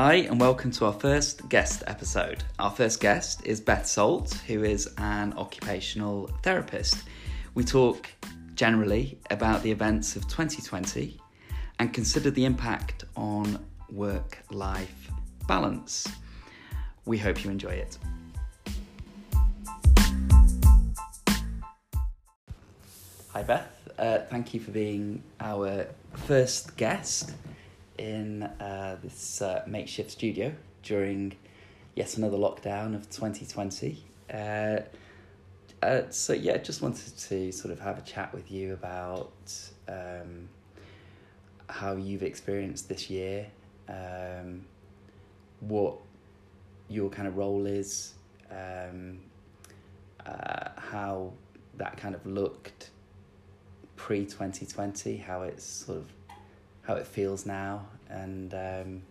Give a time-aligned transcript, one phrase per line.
[0.00, 2.44] Hi, and welcome to our first guest episode.
[2.60, 7.02] Our first guest is Beth Salt, who is an occupational therapist.
[7.54, 8.08] We talk
[8.54, 11.18] generally about the events of 2020
[11.80, 15.10] and consider the impact on work life
[15.48, 16.06] balance.
[17.04, 17.98] We hope you enjoy it.
[23.32, 23.88] Hi, Beth.
[23.98, 27.32] Uh, thank you for being our first guest
[27.98, 31.36] in uh, this uh, makeshift studio during
[31.94, 34.04] yet another lockdown of 2020.
[34.32, 34.80] Uh,
[35.82, 39.32] uh, so, yeah, just wanted to sort of have a chat with you about
[39.88, 40.48] um,
[41.68, 43.46] how you've experienced this year,
[43.88, 44.64] um,
[45.60, 45.94] what
[46.88, 48.14] your kind of role is,
[48.50, 49.18] um,
[50.24, 51.32] uh, how
[51.76, 52.90] that kind of looked
[53.96, 56.06] pre 2020, how it's sort of
[56.88, 59.02] how it feels now, and um,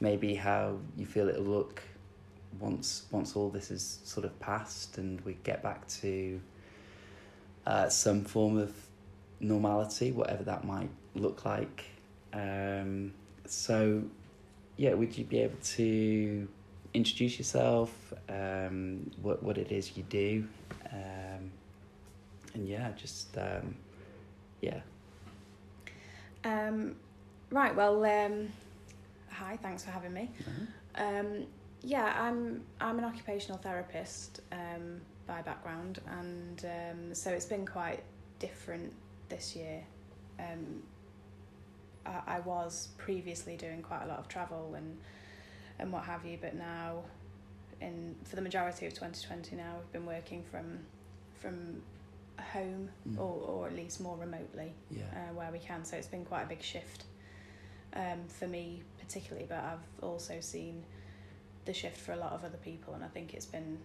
[0.00, 1.80] maybe how you feel it'll look
[2.58, 6.40] once once all this is sort of passed and we get back to
[7.66, 8.74] uh, some form of
[9.38, 11.84] normality, whatever that might look like.
[12.32, 14.02] Um, so,
[14.76, 16.48] yeah, would you be able to
[16.92, 17.90] introduce yourself,
[18.28, 20.48] um, what what it is you do,
[20.92, 21.52] um,
[22.54, 23.76] and yeah, just um,
[24.60, 24.80] yeah.
[26.46, 26.94] Um,
[27.50, 27.74] right.
[27.74, 28.48] Well, um,
[29.30, 29.58] hi.
[29.60, 30.30] Thanks for having me.
[30.94, 31.46] Um,
[31.82, 38.02] yeah, I'm I'm an occupational therapist um, by background, and um, so it's been quite
[38.38, 38.92] different
[39.28, 39.82] this year.
[40.38, 40.82] Um,
[42.06, 44.96] I, I was previously doing quite a lot of travel and
[45.78, 47.02] and what have you, but now,
[47.80, 50.78] in for the majority of twenty twenty now, I've been working from
[51.40, 51.82] from
[52.52, 53.18] home Mm.
[53.18, 55.04] or or at least more remotely Yeah.
[55.12, 55.84] uh, where we can.
[55.84, 57.04] So it's been quite a big shift
[57.94, 60.84] um, for me, particularly, but I've also seen
[61.64, 63.78] the shift for a lot of other people, and I think it's been,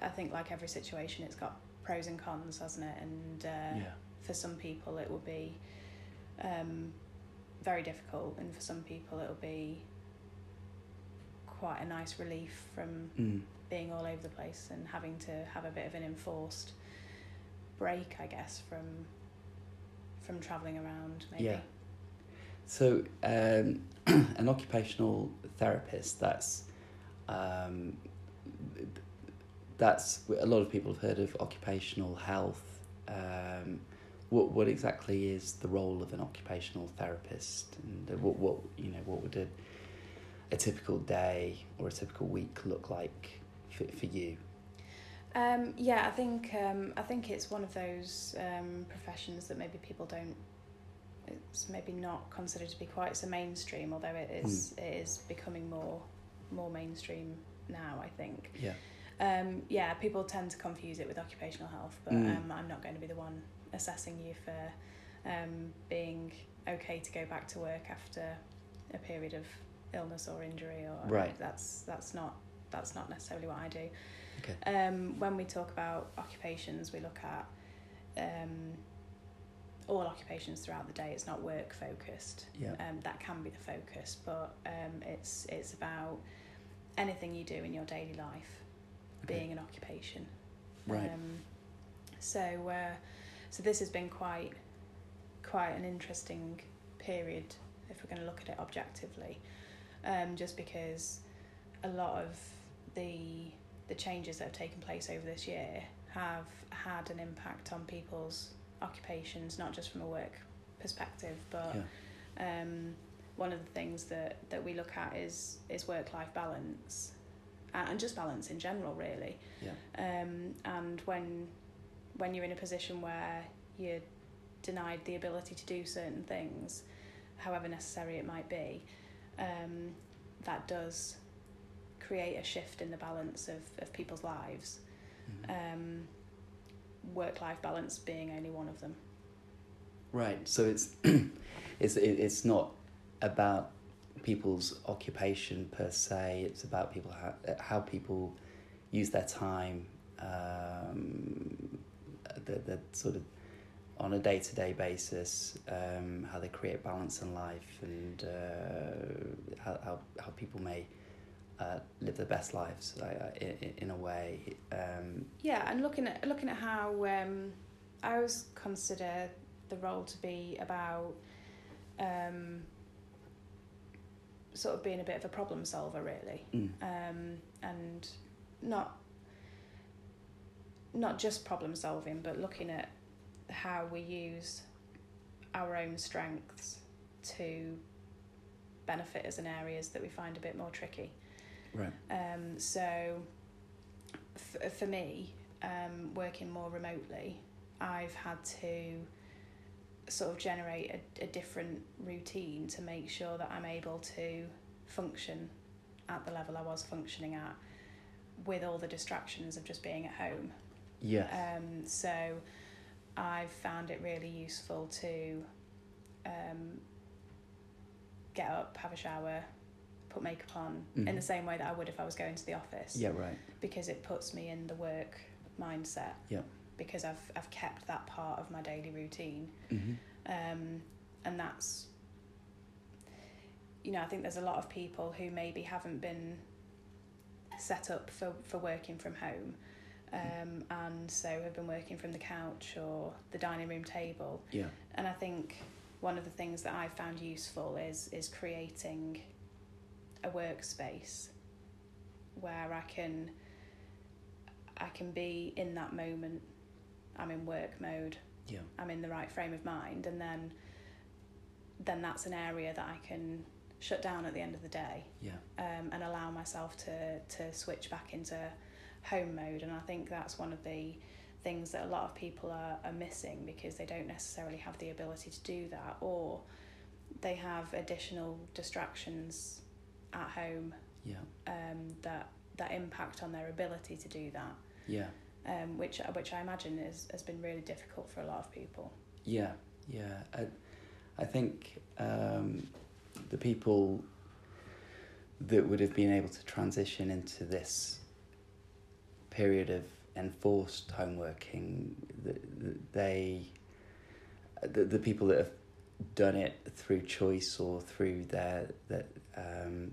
[0.00, 3.02] I think like every situation, it's got pros and cons, hasn't it?
[3.02, 3.92] And uh, yeah.
[4.22, 5.56] for some people, it will be
[6.42, 6.92] um,
[7.64, 9.82] very difficult, and for some people, it'll be
[11.46, 13.42] quite a nice relief from Mm.
[13.68, 16.72] being all over the place and having to have a bit of an enforced
[17.80, 18.84] break, I guess, from
[20.22, 21.24] from traveling around.
[21.32, 21.44] Maybe.
[21.44, 21.60] Yeah.
[22.66, 26.62] So, um, an occupational therapist, that's,
[27.28, 27.96] um,
[29.76, 32.62] that's, a lot of people have heard of occupational health.
[33.08, 33.80] Um,
[34.28, 37.76] what, what exactly is the role of an occupational therapist?
[37.82, 39.48] And what, what, you know, what would a,
[40.52, 43.40] a typical day or a typical week look like
[43.76, 44.36] for, for you?
[45.34, 49.78] Um, yeah, I think um, I think it's one of those um, professions that maybe
[49.78, 50.34] people don't.
[51.28, 55.70] It's maybe not considered to be quite so mainstream, although it is it is becoming
[55.70, 56.00] more
[56.50, 57.36] more mainstream
[57.68, 58.02] now.
[58.02, 58.50] I think.
[58.58, 58.72] Yeah.
[59.20, 62.36] Um, yeah, people tend to confuse it with occupational health, but Mm.
[62.38, 63.42] um, I'm not going to be the one
[63.74, 64.72] assessing you for
[65.30, 66.32] um, being
[66.66, 68.24] okay to go back to work after
[68.94, 69.44] a period of
[69.92, 70.86] illness or injury.
[70.86, 71.38] Or Right.
[71.38, 72.34] That's that's not
[72.70, 73.88] that's not necessarily what I do.
[74.42, 74.56] Okay.
[74.66, 77.46] Um, when we talk about occupations, we look at
[78.18, 78.72] um,
[79.86, 81.10] all occupations throughout the day.
[81.12, 82.46] It's not work focused.
[82.58, 82.72] Yeah.
[82.80, 86.18] Um, that can be the focus, but um, it's it's about
[86.98, 88.62] anything you do in your daily life
[89.24, 89.38] Okay.
[89.38, 90.26] being an occupation.
[90.86, 91.10] Right.
[91.12, 91.38] Um,
[92.18, 92.40] so
[92.70, 92.94] uh,
[93.50, 94.52] so this has been quite
[95.42, 96.60] quite an interesting
[96.98, 97.54] period
[97.90, 99.38] if we're going to look at it objectively,
[100.04, 101.20] um, just because
[101.82, 102.38] a lot of
[102.94, 103.50] the
[103.90, 105.82] the changes that have taken place over this year
[106.14, 110.32] have had an impact on people's occupations, not just from a work
[110.78, 111.74] perspective, but
[112.38, 112.62] Yeah.
[112.62, 112.94] um,
[113.36, 117.12] one of the things that, that we look at is is work life balance,
[117.74, 119.36] uh, and just balance in general, really.
[119.60, 119.72] Yeah.
[119.98, 121.48] Um, and when
[122.16, 123.44] when you're in a position where
[123.78, 124.00] you're
[124.62, 126.84] denied the ability to do certain things,
[127.38, 128.82] however necessary it might be,
[129.38, 129.94] um,
[130.44, 131.16] that does
[132.10, 134.80] create a shift in the balance of, of people's lives.
[135.30, 135.74] Mhm.
[135.74, 136.08] Um,
[137.14, 138.94] work life balance being only one of them.
[140.12, 140.40] Right.
[140.48, 140.86] So it's
[141.84, 142.72] it's it's not
[143.22, 143.70] about
[144.24, 146.42] people's occupation per se.
[146.48, 148.34] It's about people how how people
[148.90, 149.86] use their time.
[150.18, 151.78] Um,
[152.46, 153.22] the the sort of
[153.98, 159.62] on a day to day basis, um, how they create balance in life, and uh,
[159.64, 160.86] how, how how people may
[161.60, 164.56] uh, live their best lives uh, in, in a way.
[164.72, 167.52] Um, Yeah, and looking at looking at how um,
[168.02, 169.28] I always consider
[169.68, 171.14] the role to be about
[171.98, 172.62] um,
[174.54, 176.70] sort of being a bit of a problem solver really Mm.
[176.82, 178.08] um, and
[178.62, 178.96] not
[180.92, 182.90] not just problem solving but looking at
[183.48, 184.62] how we use
[185.54, 186.80] our own strengths
[187.22, 187.76] to
[188.86, 191.12] benefit us in areas that we find a bit more tricky
[191.74, 191.92] Right.
[192.10, 193.22] um, so
[194.36, 195.32] f- for me
[195.62, 197.38] um, working more remotely
[197.80, 199.00] I've had to
[200.08, 204.44] sort of generate a, a different routine to make sure that I'm able to
[204.86, 205.48] function
[206.08, 207.54] at the level I was functioning at
[208.44, 210.50] with all the distractions of just being at home.
[211.00, 211.30] Yes.
[211.32, 212.12] Um, so
[213.16, 215.44] I've found it really useful to
[216.26, 216.80] um,
[218.34, 219.44] get up, have a shower,
[220.10, 221.14] put makeup on in Mhm.
[221.16, 223.10] the same way that I would if I was going to the office yeah.
[223.10, 223.38] Right.
[223.60, 225.18] because it puts me in the work
[225.58, 226.14] mindset.
[226.28, 226.42] Yeah.
[226.76, 229.94] Because I've I've kept that part of my daily routine, hmm
[230.26, 230.82] um,
[231.24, 231.86] and that's.
[233.82, 236.36] You know, I think there's a lot of people who maybe haven't been
[237.58, 239.54] set up for for working from home,
[240.12, 244.42] um, and so have been working from the couch or the dining room table.
[244.50, 244.68] Yeah.
[244.96, 245.62] And I think
[246.00, 249.22] one of the things that I've found useful is is creating
[250.24, 251.28] a workspace
[252.40, 253.30] where I can
[254.78, 256.42] I can be in that moment.
[257.16, 258.16] I'm in work mode.
[258.48, 258.60] Yeah.
[258.78, 260.52] I'm in the right frame of mind and then
[261.82, 263.44] then that's an area that I can
[263.78, 265.32] shut down at the end of the day Yeah.
[265.58, 268.38] um, and allow myself to to switch back into
[269.02, 270.94] home mode and I think that's one of the
[271.42, 274.90] things that a lot of people are, are missing because they don't necessarily have the
[274.90, 276.40] ability to do that or
[277.22, 279.62] they have additional distractions
[280.12, 280.74] at home
[281.04, 281.16] Yeah.
[281.46, 284.54] um, that that impact on their ability to do that
[284.86, 285.06] Yeah.
[285.46, 288.92] um, which which I imagine is, has been really difficult for a lot of people
[289.24, 289.52] Yeah,
[289.88, 290.22] yeah.
[290.34, 290.46] I,
[291.18, 292.66] I think um,
[293.30, 294.02] the people
[295.42, 298.00] that would have been able to transition into this
[299.30, 299.84] period of
[300.16, 301.90] enforced homeworking,
[302.24, 303.42] the, the, they,
[304.62, 305.50] the, the people that have
[306.14, 309.92] done it through choice or through their that um,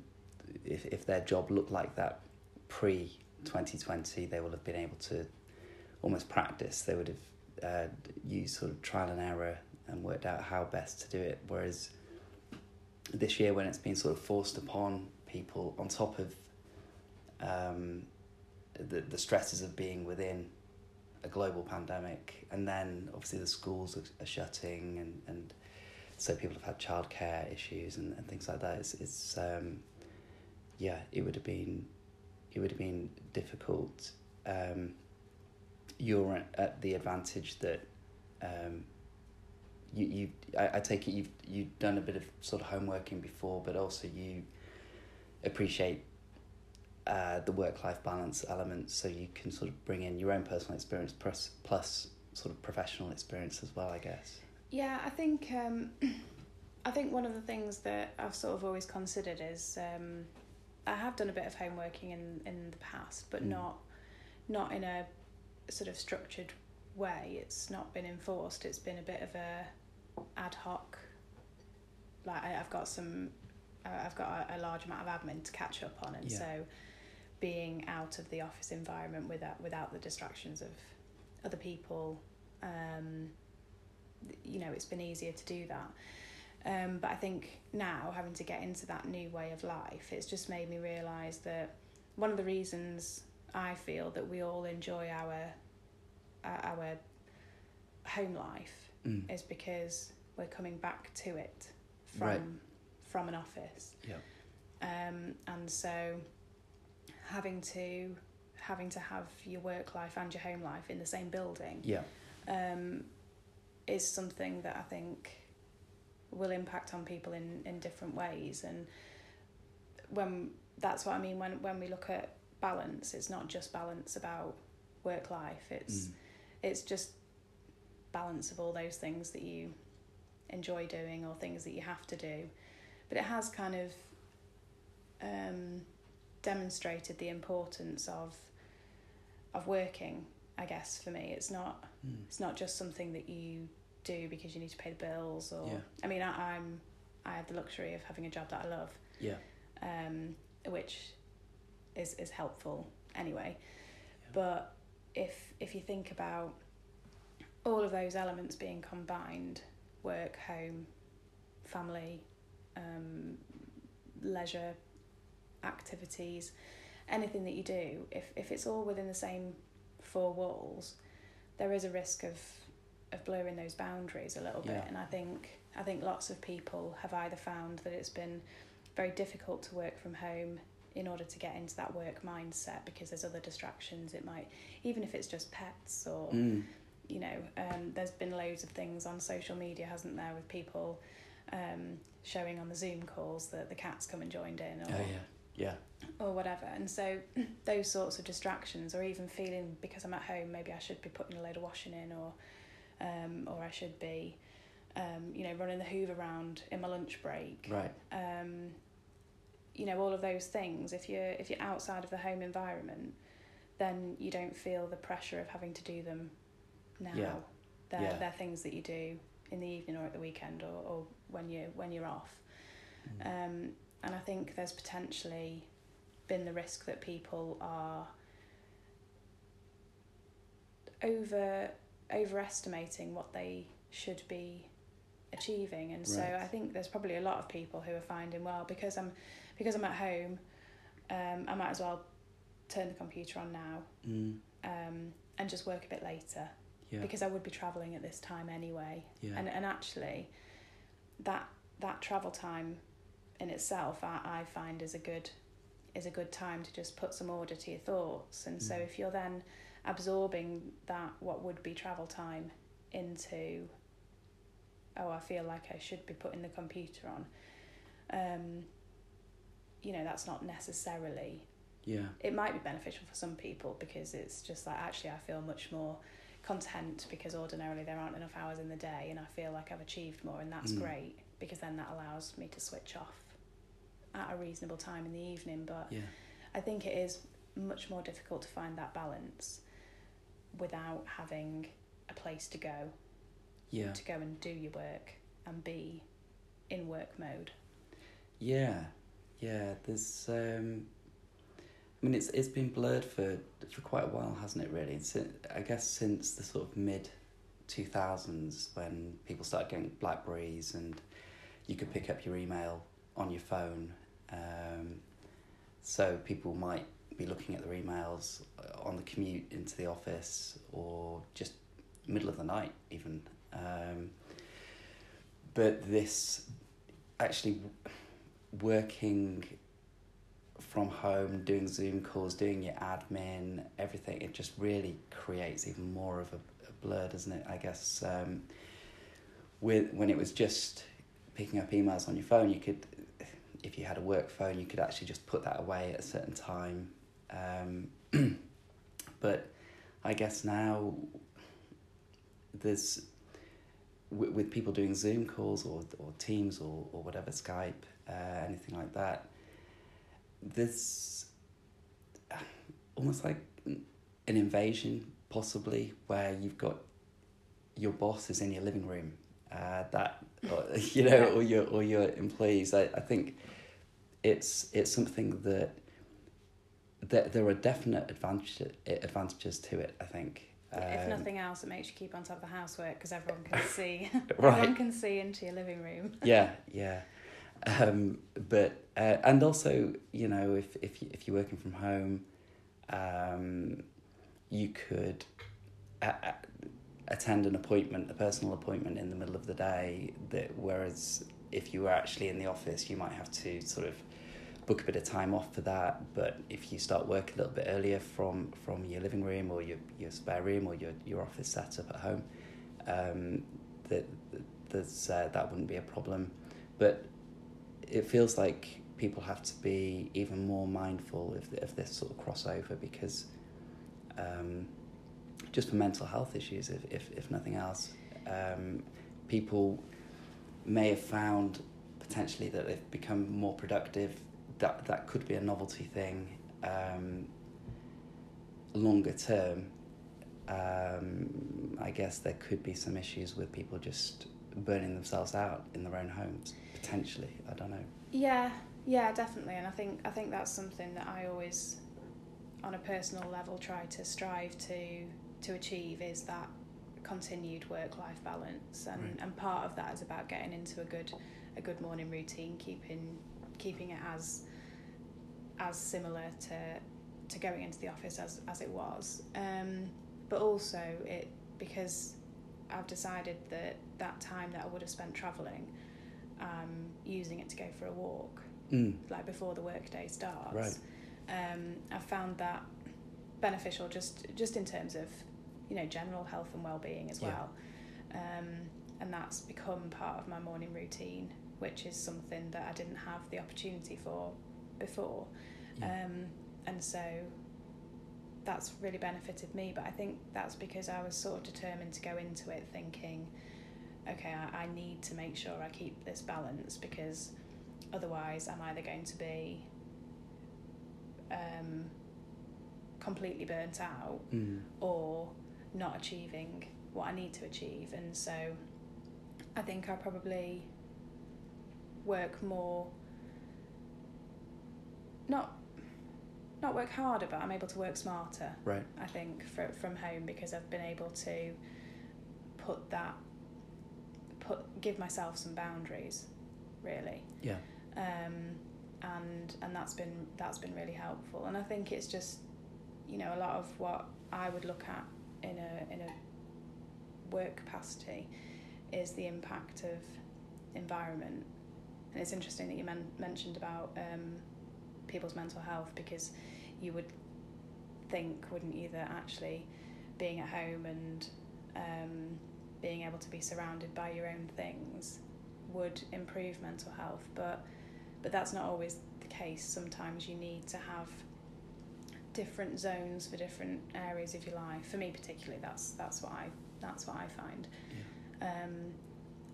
[0.65, 2.19] if if their job looked like that
[2.67, 3.11] pre
[3.45, 5.25] twenty twenty, they will have been able to
[6.01, 6.81] almost practice.
[6.81, 7.17] They would have
[7.63, 7.87] uh,
[8.25, 9.57] used sort of trial and error
[9.87, 11.39] and worked out how best to do it.
[11.47, 11.89] Whereas
[13.13, 16.35] this year, when it's been sort of forced upon people on top of
[17.41, 18.03] um,
[18.77, 20.49] the the stresses of being within
[21.23, 25.53] a global pandemic, and then obviously the schools are, are shutting, and, and
[26.17, 28.79] so people have had childcare issues and, and things like that.
[28.79, 29.79] It's, it's um,
[30.79, 31.85] yeah, it would have been
[32.51, 34.11] it would have been difficult.
[34.45, 34.93] Um,
[35.99, 37.81] you're at the advantage that
[38.41, 38.83] um,
[39.93, 43.21] you you I, I take it you've you've done a bit of sort of homeworking
[43.21, 44.43] before, but also you
[45.43, 46.03] appreciate
[47.05, 50.43] uh, the work life balance element, so you can sort of bring in your own
[50.43, 54.39] personal experience plus plus sort of professional experience as well, I guess.
[54.69, 55.91] Yeah, I think um,
[56.85, 60.25] I think one of the things that I've sort of always considered is um,
[60.85, 63.47] I have done a bit of homeworking in in the past, but Mm.
[63.49, 63.77] not
[64.49, 65.05] not in a
[65.69, 66.53] sort of structured
[66.95, 67.39] way.
[67.41, 68.65] It's not been enforced.
[68.65, 69.65] It's been a bit of a
[70.37, 70.97] ad hoc.
[72.25, 73.29] Like I, I've got some,
[73.85, 76.37] uh, I've got a, a large amount of admin to catch up on, and Yeah.
[76.39, 76.65] so
[77.39, 80.69] being out of the office environment without without the distractions of
[81.45, 82.21] other people.
[82.63, 83.29] Um,
[84.43, 85.91] you know, it's been easier to do that.
[86.65, 90.25] Um, but I think now, having to get into that new way of life, it's
[90.25, 91.75] just made me realise that
[92.15, 95.53] one of the reasons I feel that we all enjoy our
[96.43, 96.97] our our
[98.05, 99.31] home life Mm.
[99.33, 101.67] is because we're coming back to it
[102.05, 102.41] from Right.
[103.03, 103.95] from an office.
[104.07, 104.17] Yeah.
[104.81, 106.19] Um, and so
[107.27, 108.15] having to
[108.55, 112.03] having to have your work life and your home life in the same building Yeah.
[112.49, 113.05] um,
[113.87, 115.31] is something that I think
[116.31, 118.63] will impact on people in, in different ways.
[118.63, 118.87] And
[120.09, 124.15] when that's what I mean when when we look at balance, it's not just balance
[124.15, 124.55] about
[125.03, 125.63] work life.
[125.71, 126.11] It's Mm.
[126.63, 127.11] it's just
[128.11, 129.73] balance of all those things that you
[130.49, 132.49] enjoy doing or things that you have to do.
[133.09, 133.91] But it has kind of
[135.21, 135.81] um,
[136.41, 138.35] demonstrated the importance of
[139.53, 140.25] of working.
[140.57, 142.25] I guess for me, it's not Mm.
[142.27, 143.69] it's not just something that you
[144.07, 145.79] do because you need to pay the bills or Yeah.
[146.03, 146.79] I mean I, I'm
[147.25, 149.35] I have the luxury of having a job that I love Yeah.
[149.81, 150.35] um,
[150.65, 150.93] which
[151.95, 154.29] is is helpful anyway Yeah.
[154.33, 154.73] but
[155.15, 156.53] if if you think about
[157.65, 159.61] all of those elements being combined
[160.03, 160.87] work home
[161.65, 162.21] family
[162.77, 163.37] um,
[164.21, 164.73] leisure
[165.63, 166.51] activities,
[167.09, 169.53] anything that you do, if if it's all within the same
[170.01, 170.95] four walls,
[171.57, 172.39] there is a risk of
[173.13, 174.71] of blurring those boundaries a little bit.
[174.73, 174.87] Yeah.
[174.87, 178.41] And I think I think lots of people have either found that it's been
[178.95, 180.59] very difficult to work from home
[180.95, 184.13] in order to get into that work mindset because there's other distractions.
[184.13, 184.47] It might
[184.83, 186.63] even if it's just pets or Mm.
[187.07, 190.99] you know, um, there's been loads of things on social media, hasn't there, with people
[191.53, 195.05] um, showing on the Zoom calls that the cats come and joined in, or Oh
[195.09, 195.19] yeah,
[195.55, 195.73] yeah,
[196.19, 196.65] or whatever.
[196.65, 197.17] And so
[197.65, 201.09] those sorts of distractions, or even feeling because I'm at home, maybe I should be
[201.09, 202.33] putting a load of washing in, or
[203.01, 204.37] um, or I should be,
[204.95, 207.67] um, you know, running the Hoover around in my lunch break.
[207.69, 207.91] right.
[208.11, 208.71] Um,
[209.75, 210.91] you know, all of those things.
[210.91, 213.13] If you're if you're outside of the home environment,
[213.77, 216.31] then you don't feel the pressure of having to do them
[216.99, 217.11] now.
[217.15, 217.33] Yeah.
[217.89, 218.17] They're Yeah.
[218.17, 219.19] they're things that you do
[219.51, 222.33] in the evening or at the weekend or, or when you when you're off.
[223.21, 223.25] Mm.
[223.25, 223.69] Um,
[224.03, 225.63] and I think there's potentially
[226.27, 228.07] been the risk that people are
[231.03, 231.69] over
[232.13, 234.65] overestimating what they should be
[235.33, 235.93] achieving.
[235.93, 238.97] And so I think there's probably a lot of people who are finding well because
[238.97, 239.11] I'm
[239.57, 240.39] because I'm at home
[241.09, 242.01] um, I might as well
[242.69, 244.37] turn the computer on now Mm.
[244.63, 246.47] um, and just work a bit later.
[246.89, 249.03] Yeah, because I would be travelling at this time anyway.
[249.21, 250.29] Yeah, and and actually
[251.21, 251.47] that
[251.79, 252.77] that travel time
[253.39, 255.29] in itself I, I find is a good
[255.95, 258.45] is a good time to just put some order to your thoughts.
[258.47, 258.83] And so Mm.
[258.83, 259.43] if you're then
[259.85, 262.51] absorbing that what would be travel time
[262.91, 263.67] into
[264.97, 267.25] oh I feel like I should be putting the computer on.
[268.13, 268.63] Um
[269.83, 271.41] you know that's not necessarily
[271.85, 275.41] yeah, it might be beneficial for some people because it's just like actually I feel
[275.41, 275.95] much more
[276.43, 279.79] content because ordinarily there aren't enough hours in the day and I feel like I've
[279.81, 280.79] achieved more and that's Mm.
[280.81, 283.23] great because then that allows me to switch off
[284.15, 285.63] at a reasonable time in the evening.
[285.65, 286.01] But yeah,
[286.55, 287.19] I think it is
[287.55, 289.61] much more difficult to find that balance
[290.57, 291.67] without having
[292.09, 292.91] a place to go
[293.69, 295.11] yeah, to go and do your work
[295.45, 296.01] and be
[296.69, 297.51] in work mode
[298.39, 298.83] yeah,
[299.39, 299.73] yeah.
[299.83, 300.85] There's, um,
[301.57, 303.37] I mean, it's it's been blurred for
[303.69, 304.71] for quite a while, hasn't it?
[304.71, 307.09] Really, since, I guess since the sort of mid
[307.67, 311.01] two thousands when people started getting Blackberries and
[311.67, 312.83] you could pick up your email
[313.17, 313.91] on your phone.
[314.31, 314.95] Um,
[315.81, 316.85] so people might
[317.17, 321.53] be looking at their emails uh, on the commute into the office or just
[322.07, 323.21] middle of the night even.
[323.53, 324.11] Um,
[325.53, 326.43] but this
[327.19, 327.59] actually
[328.61, 329.43] working
[330.59, 336.19] from home, doing Zoom calls, doing your admin, everything, it just really creates even more
[336.19, 336.35] of a,
[336.67, 337.45] a blur, doesn't it?
[337.49, 338.43] I guess um,
[339.61, 340.83] with when it was just
[341.33, 342.85] picking up emails on your phone, you could,
[343.63, 346.03] if you had a work phone, you could actually just put that away at a
[346.03, 346.89] certain time.
[347.29, 347.89] Um,
[349.19, 349.49] but
[350.03, 350.93] I guess now
[352.53, 353.01] there's
[354.09, 357.73] with, with people doing Zoom calls or or Teams or or whatever Skype,
[358.09, 359.25] uh, anything like that.
[360.41, 361.25] There's
[362.31, 362.35] uh,
[362.95, 366.77] almost like an invasion, possibly, where you've got
[367.75, 369.13] your boss is in your living room.
[369.51, 372.73] Uh, that or, you know, or your or your employees.
[372.73, 373.37] I, I think
[374.23, 375.71] it's it's something that
[377.01, 379.95] that there are definite advantages advantages to it.
[380.01, 380.43] I think.
[380.73, 383.43] if Um, nothing else it makes you keep on top of the housework because everyone
[383.43, 384.57] can see Right.
[384.57, 387.01] everyone can see into your living room yeah, yeah.
[387.79, 392.21] Um, but uh, and also, you know, if if you, if you're working from home,
[392.89, 393.83] um,
[394.49, 395.25] you could
[397.09, 400.11] attend an appointment, a personal appointment in the middle of the day.
[400.29, 403.95] That whereas if you were actually in the office, you might have to sort of
[404.67, 406.03] book a bit of time off for that.
[406.13, 409.63] But if you start work a little bit earlier from from your living room or
[409.63, 412.23] your your spare room or your your office setup at home,
[412.87, 413.43] um,
[413.89, 414.05] that
[414.69, 416.29] there's uh, that wouldn't be a problem.
[416.77, 417.05] But
[417.81, 422.17] it feels like people have to be even more mindful of, of this sort of
[422.17, 423.25] crossover because
[424.17, 424.67] um,
[425.51, 427.93] just for mental health issues, if, if, if nothing else,
[428.27, 428.83] um,
[429.27, 429.81] people
[430.65, 431.61] may have found
[431.99, 434.19] potentially that they've become more productive.
[434.59, 436.37] That, that could be a novelty thing.
[436.63, 437.27] Um,
[438.73, 439.67] longer term,
[440.47, 445.83] um, I guess there could be some issues with people just burning themselves out in
[445.83, 447.29] their own homes potentially.
[447.49, 447.83] I don't know.
[448.11, 448.49] Yeah,
[448.85, 449.55] yeah, definitely.
[449.55, 451.77] And I think I think that's something that I always,
[452.63, 455.03] on a personal level, try to strive to
[455.43, 456.47] to achieve is that
[457.03, 458.87] continued work life balance.
[458.91, 459.15] And Right.
[459.19, 461.11] and part of that is about getting into a good
[461.57, 463.17] a good morning routine, keeping
[463.57, 464.43] keeping it as
[465.59, 466.55] as similar to
[467.29, 469.23] to going into the office as as it was.
[469.35, 469.89] Um,
[470.29, 472.13] but also it because
[472.71, 475.67] I've decided that that time that I would have spent travelling,
[476.41, 478.95] um, using it to go for a walk, Mm.
[479.09, 480.53] like before the workday starts.
[480.53, 480.77] Right.
[481.29, 482.61] Um, I've found that
[483.41, 485.07] beneficial just just in terms of
[485.69, 487.29] you know general health and well-being as Yeah.
[487.29, 487.49] well.
[488.13, 488.47] Um,
[488.99, 493.29] and that's become part of my morning routine, which is something that I didn't have
[493.29, 494.31] the opportunity for
[494.79, 495.25] before.
[495.79, 496.05] Yeah.
[496.05, 496.25] Um,
[496.65, 496.99] and so
[498.45, 499.73] that's really benefited me.
[499.75, 503.27] But I think that's because I was sort of determined to go into it thinking,
[504.09, 507.31] okay, I, I need to make sure I keep this balance because
[507.93, 509.65] otherwise I'm either going to be
[511.31, 511.85] um,
[512.99, 514.61] completely burnt out Mm.
[514.79, 515.29] or
[515.73, 517.93] not achieving what I need to achieve.
[517.93, 518.33] And so
[519.55, 520.63] I think I probably
[522.07, 522.87] work more
[525.27, 525.53] not
[526.61, 528.83] not work harder but I'm able to work smarter Right.
[528.99, 531.51] I think for, from home because I've been able to
[532.57, 533.13] put that
[534.39, 536.25] put give myself some boundaries
[536.83, 537.57] really Yeah.
[537.95, 538.55] um,
[539.01, 541.45] and and that's been that's been really helpful.
[541.45, 542.39] And I think it's just
[543.07, 545.05] you know a lot of what I would look at
[545.43, 546.11] in a in a
[547.35, 548.27] work capacity
[548.91, 549.99] is the impact of
[550.73, 551.45] environment.
[552.13, 554.35] And it's interesting that you men- mentioned about um,
[555.07, 556.31] people's mental health because
[556.81, 557.05] you would
[558.09, 559.65] think, wouldn't you, that actually
[560.17, 561.27] being at home and
[561.75, 562.39] um,
[562.81, 565.19] being able to be surrounded by your own things
[565.73, 567.63] would improve mental health, but
[568.23, 569.63] but that's not always the case.
[569.63, 571.07] Sometimes you need to have
[572.33, 574.85] different zones for different areas of your life.
[574.89, 576.47] For me, particularly, that's that's what I
[576.81, 577.67] that's what I find,
[578.41, 578.93] um,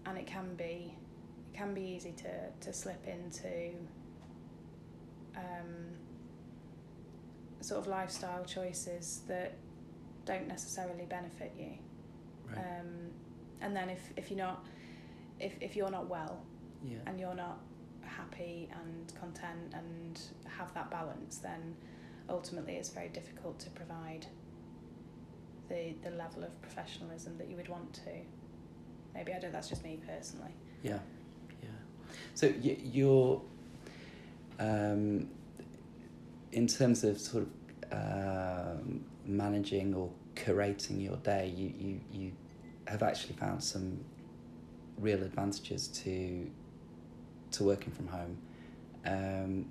[0.05, 0.93] and it can be
[1.53, 3.75] can be easy to to slip into
[5.35, 5.94] um,
[7.61, 9.55] sort of lifestyle choices that
[10.25, 11.72] don't necessarily benefit you.
[12.48, 12.57] Right.
[12.57, 13.11] Um,
[13.61, 14.66] and then if, if you're not
[15.39, 16.42] if, if you're not well
[16.85, 16.98] yeah.
[17.07, 17.59] and you're not
[18.01, 20.20] happy and content and
[20.57, 21.75] have that balance, then
[22.29, 24.25] ultimately it's very difficult to provide
[25.70, 28.11] the the level of professionalism that you would want to.
[29.13, 29.51] Maybe I don't.
[29.51, 30.55] That's just me personally.
[30.81, 31.00] Yeah, yeah.
[32.35, 33.41] So y- you're,
[34.59, 35.29] um,
[36.51, 37.49] in terms of sort of
[37.91, 42.31] um, managing or curating your day, you, you, you
[42.87, 44.03] have actually found some
[44.97, 46.49] real advantages to
[47.51, 48.37] to working from home,
[49.05, 49.65] um,